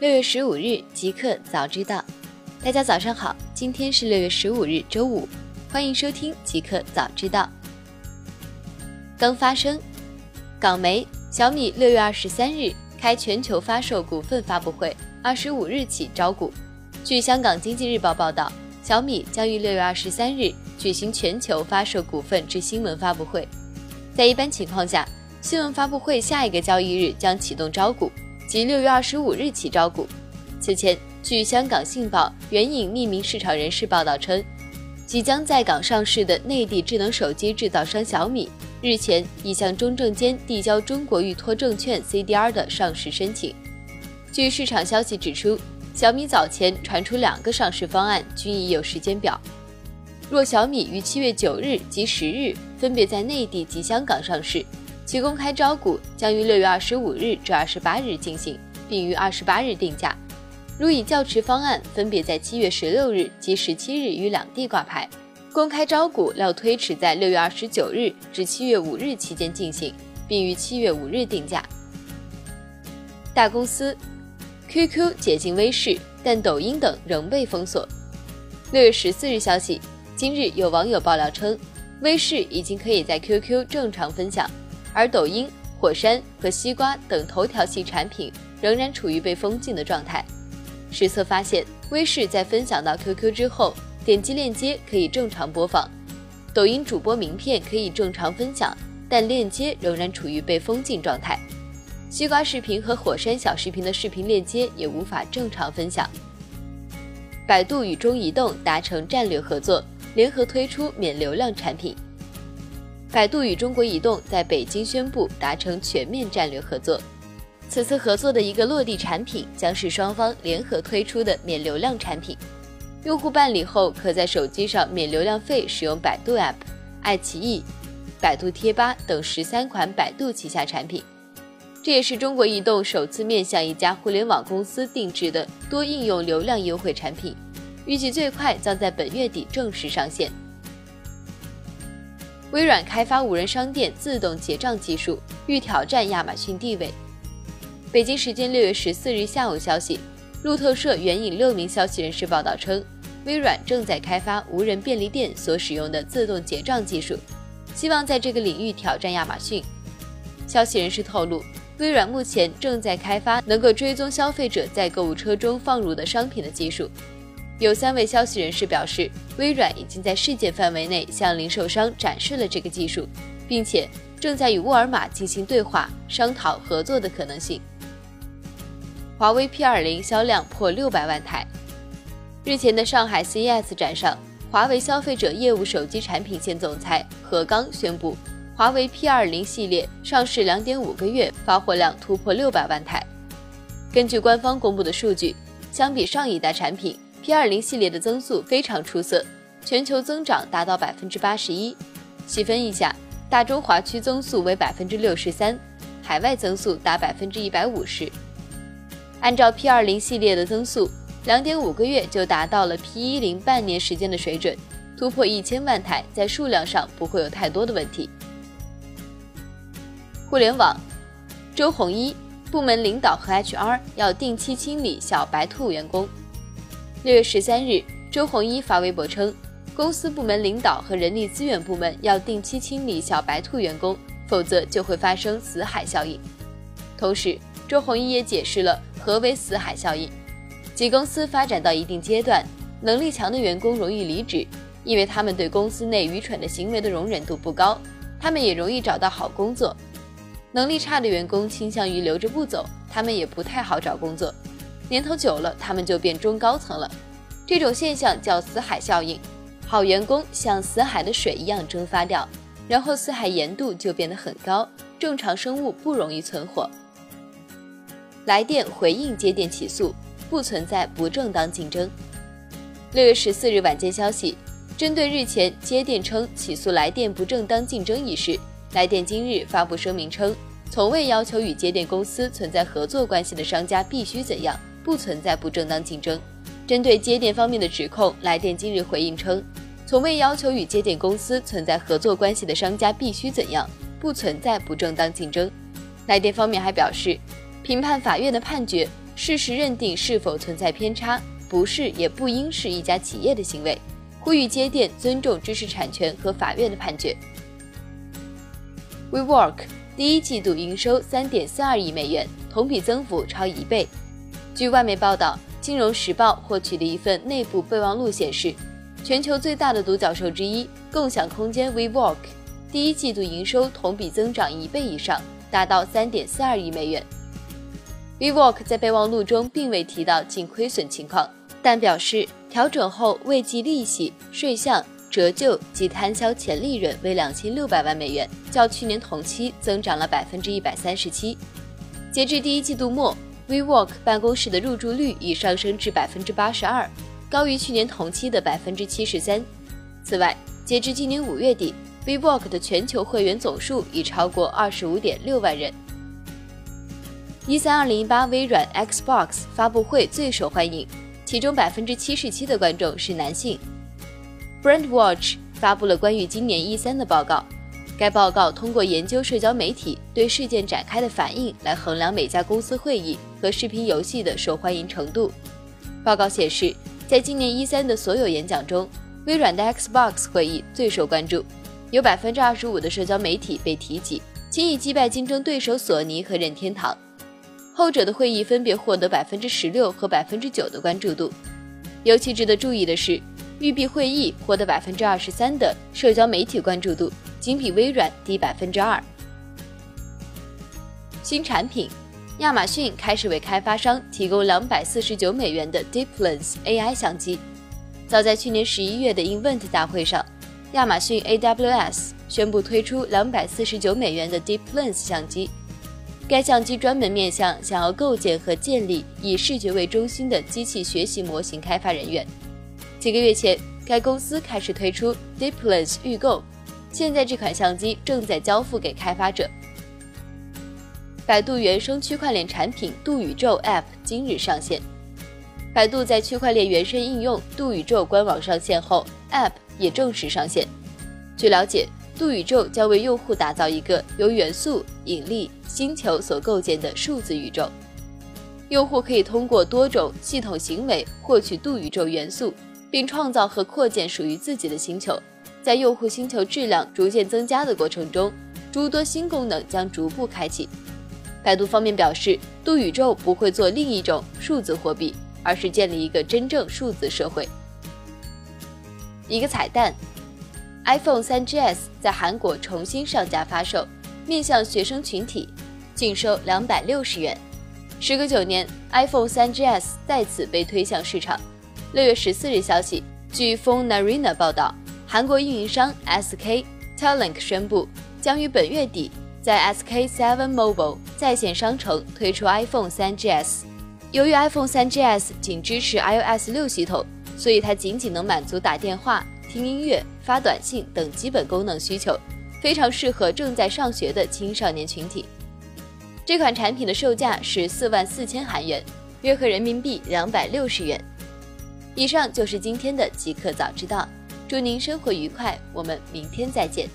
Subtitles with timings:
[0.00, 2.02] 六月十五日，即刻早知道。
[2.64, 5.28] 大家早上好，今天是六月十五日，周五，
[5.70, 7.46] 欢迎收听即刻早知道。
[9.18, 9.78] 刚发生，
[10.58, 16.50] 港媒小米六月二十三日开全球发售股份发布会，二十五日起招股。
[17.04, 18.50] 据香港经济日报报道，
[18.82, 23.46] 小米将于六月二十三日举行全球发售股份之新闻发布会。
[24.14, 25.06] 在一般情况下，
[25.42, 28.10] 新闻发布会下一个交易日将启动招股，
[28.50, 30.08] 即六月二十五日起招股。
[30.58, 34.42] 此前，据香港信报援引匿名市场人士报道称，
[35.06, 38.50] 即将在港上市的内地智能手机制造商小米，
[38.82, 43.54] 日前已向中证监递交中国预托证券 CDR 的上市申请。
[44.32, 45.56] 据市场消息指出，
[45.94, 49.40] 小米早前传出两个上市方案，均已有时间表。
[50.28, 54.66] 若小米于七月九日及十日分别在内地及香港上市。
[55.10, 58.56] 其公开招股将于六月二十五日至二十八日进行，
[58.88, 60.16] 并于二十八日定价。
[60.78, 65.10] 如以较迟方案，分别在七月十六日及十七日于两地挂牌。
[65.52, 69.92] 公开招股料推迟在六月二十九日至七月五日期间进行，
[70.28, 71.60] 并于七月五日定价。
[73.34, 73.96] 大公司
[74.68, 77.84] ，QQ 解禁微视，但抖音等仍被封锁。
[78.70, 79.80] 六月十四日消息，
[80.14, 81.58] 今日有网友爆料称，
[82.00, 84.48] 微视已经可以在 QQ 正常分享。
[84.92, 90.24] 而抖音、火山和西瓜等头条系产品仍然处于被封禁的状态。
[90.90, 93.74] 实测发现，微视在分享到 QQ 之后，
[94.04, 95.88] 点击链接可以正常播放；
[96.52, 98.76] 抖音主播名片可以正常分享，
[99.08, 101.38] 但链接仍然处于被封禁状态。
[102.10, 106.10] 西瓜视频和火山小视频的视频链接也无法正常分享。
[107.46, 109.82] 百度与中移动达成战略合作，
[110.16, 111.94] 联合推出免流量产品。
[113.12, 117.00] 百度与中国移动在北京宣布达成全面战略合作。
[117.68, 122.36] 此次合作的一个落地产品将是双方联合推出的免流量产品。
[123.04, 126.54] 用户办理后，可在手机上免流量费使用百度 App、
[127.02, 127.62] 爱奇艺、
[128.20, 131.02] 百度贴吧等十三款百度旗下产品。
[131.82, 137.34] 这也是中国移动首次面向一家互联网公司定制的多应用流量优惠产品，
[137.86, 140.30] 预计最快将在本月底正式上线。
[142.52, 146.90] 微软开发无人商店自动结账技术，欲挑战亚马逊地位。
[147.92, 150.00] 北京时间六月十四日下午消息，
[150.42, 152.84] 路透社援引六名消息人士报道称，
[153.24, 157.16] 微软正在开发无人便利店所使用的自动结账技术，
[157.74, 159.62] 希望在这个领域挑战亚马逊。
[160.48, 161.44] 消息人士透露，
[161.78, 166.90] 微软目前正在开发能够追踪消费者在购物车中放入的商品的技术。
[167.60, 173.06] 有三位消息人士表示，微软已经在世界范围内向零售商展示了这个技术，
[173.46, 173.86] 并且
[174.18, 177.60] 正在与沃尔玛进行对话，商讨合作的可能性。
[179.18, 181.46] 华为 P20 销量破六百万台。
[182.46, 184.16] 日前的上海 CES 展上，
[184.50, 188.16] 华为消费者业务手机产品线总裁何刚宣布，
[188.56, 193.04] 华为 P20 系列上市两点五个月，发货量突破六百万台。
[193.92, 195.36] 根据官方公布的数据，
[195.70, 196.98] 相比上一代产品。
[197.30, 199.24] P20 系列的增速非常出色，
[199.64, 201.76] 全球增长达到百分之八十一。
[202.26, 202.92] 细分一下，
[203.30, 205.56] 大中华区增速为百分之六十三，
[206.02, 208.10] 海外增速达百分之一百五十。
[209.20, 210.90] 按照 P20 系列的增速，
[211.24, 214.56] 两点五个月就达到了 P10 半年时间的水准，
[214.98, 218.10] 突破一千万台，在数量上不会有太多的问题。
[220.28, 220.76] 互联网，
[221.54, 222.16] 周鸿祎
[222.50, 226.08] 部门领导和 HR 要定期清理小白兔员工。
[227.02, 229.34] 六月十三日，周鸿祎发微博称，
[229.74, 233.96] 公司部门领导和人力资源部门要定期清理小白兔员工，
[234.28, 236.20] 否则就会发生死海效应。
[236.98, 240.10] 同时，周鸿祎也解释了何为死海效应，
[240.74, 242.44] 即公司发展到一定阶段，
[242.82, 244.46] 能力强的员工容易离职，
[244.84, 247.80] 因为他们对公司内愚蠢的行为的容忍度不高，
[248.20, 249.74] 他们也容易找到好工作；
[250.52, 254.34] 能力差的员工倾向于留着不走，他们也不太好找工作。
[254.90, 256.90] 年头久了，他们就变中高层了。
[257.46, 259.18] 这种现象叫死海效应。
[259.64, 262.28] 好员工像死海的水一样蒸发掉，
[262.68, 266.68] 然后死海盐度就变得很高，正常生物不容易存活。
[268.24, 269.94] 来电回应接电起诉，
[270.28, 271.88] 不存在不正当竞争。
[272.92, 274.36] 六月十四日晚间消息，
[274.76, 278.36] 针对日前接电称起诉来电不正当竞争一事，
[278.72, 280.34] 来电今日发布声明称，
[280.68, 284.58] 从未要求与接电公司存在合作关系的商家必须怎样。
[284.84, 286.20] 不存在不正当竞争。
[286.66, 289.42] 针对接电方面的指控，来电今日回应称，
[289.86, 293.68] 从未要求与接电公司存在合作关系的商家必须怎样，
[293.98, 295.50] 不存在不正当竞争。
[296.06, 297.18] 来电方面还表示，
[297.62, 303.76] 评判法院的判决事实认定是否存在偏差，不是也不应是一家企业的行为。
[304.20, 307.16] 呼吁接电尊重知识产权和法院的判决。
[309.10, 309.54] WeWork
[309.96, 313.88] 第一季度营收三点四二亿美元，同比增幅超一倍。
[314.60, 318.54] 据外媒报道，《金融时报》获取的一份内部备忘录显示，
[319.02, 322.16] 全球最大的独角兽之一共享空间 WeWork
[322.70, 325.18] 第一季度营收同比增长一倍以上，
[325.50, 327.02] 达到三点四二亿美元。
[328.18, 331.26] WeWork 在备忘录中并未提到净亏损情况，
[331.62, 341.38] 但表示调整后未计利息、税项、折旧及摊销前利润为两千六百万美元，较去年同期增长了百分之一百三十七。
[342.12, 343.16] 截至第一季度末
[343.50, 346.88] ，WeWork 办公室的入住率已上升至百分之八十二，
[347.28, 349.44] 高于去年同期的百分之七十三。
[350.04, 351.74] 此外，截至今年五月底
[352.06, 355.72] ，WeWork 的全球会员总数已超过二十五点六万人。
[357.46, 360.86] 一三二零一八微软 Xbox 发布会最受欢迎，
[361.24, 363.58] 其中百分之七十七的观众是男性。
[364.62, 367.44] Brandwatch 发布了关于今年一三的报告，
[368.00, 375.30] 该报告通过研究社交媒体对事件展开的反应来衡量每家公司会议和视频游戏的受欢迎程度。
[376.02, 376.74] 报告显示，
[377.06, 378.88] 在今年一三的所有演讲中，
[379.26, 381.44] 微软的 Xbox 会议最受关注，
[381.90, 386.96] 有百分之二十五的社交媒体被提及，轻易击败竞争对手索尼和任天堂。
[387.74, 391.30] 后者的会议分别获得百分之十六和百分之九的关注度。
[392.04, 393.20] 尤其值得注意的是，
[393.58, 399.02] 育碧会议获得百分之二十三的社交媒体关注度，仅比微软低百分之二。
[401.22, 401.88] 新产品，
[402.38, 407.38] 亚马逊开始为开发商提供两百四十九美元的 Deep Lens AI 相机。
[408.06, 410.24] 早在去年十一月的 Invent 大会上，
[410.72, 415.48] 亚马逊 AWS 宣布推出两百四十九美元的 Deep Lens 相机。
[416.28, 422.26] 该相机专门面向想要构建和建立以视觉为中心的机器学习模型开发人员。
[422.98, 426.42] 几个月前，该公司开始推出 Deep Lens 预购，
[426.92, 429.48] 现在这款相机正在交付给开发者。
[431.26, 434.80] 百度原生区块链产品度宇宙 App 今日上线。
[435.72, 440.66] 百度在区块链原生应用度宇宙官网上线后，App 也正式上线。
[441.36, 441.88] 据了解。
[442.18, 447.66] 度宇宙将为用户打造一个由元素、引力、星球所构建的数字宇宙。
[448.68, 452.52] 用户可以通过多种系统行为获取度宇宙元素，
[452.90, 455.18] 并创造和扩建属于自己的星球。
[455.62, 458.32] 在用户星球质量逐渐增加的过程中，
[458.72, 460.68] 诸多新功能将逐步开启。
[461.42, 467.48] 百度方面表示，度宇宙不会做另一种数字货币，而是建立一个真正数字社会。
[469.28, 469.94] 一个彩蛋。
[470.86, 473.86] iPhone 3GS 在韩国重新上架发售，
[474.26, 475.48] 面向学生群体，
[475.94, 477.36] 净收两百六十元。
[478.00, 481.38] 时隔九年，iPhone 3GS 再次被推向市场。
[481.92, 484.74] 六月十四日消息，据 Phone Arena 报道，
[485.12, 486.64] 韩国运营商 SK
[486.96, 487.88] Telink 宣布，
[488.22, 489.10] 将于本月底
[489.42, 493.64] 在 SK Seven Mobile 在线商城推出 iPhone 3GS。
[494.12, 497.04] 由于 iPhone 3GS 仅支持 iOS 六系统，
[497.36, 499.26] 所以它仅仅能满足打电话。
[499.50, 502.16] 听音乐、发短信等基本功能需求，
[502.62, 505.24] 非常适合正在上学的青少年群体。
[506.24, 508.80] 这款产品的售价是四万四千韩元，
[509.22, 511.04] 约合人民币两百六十元。
[511.96, 514.08] 以上就是今天的极客早知道，
[514.50, 516.88] 祝您生活愉快，我们明天再见。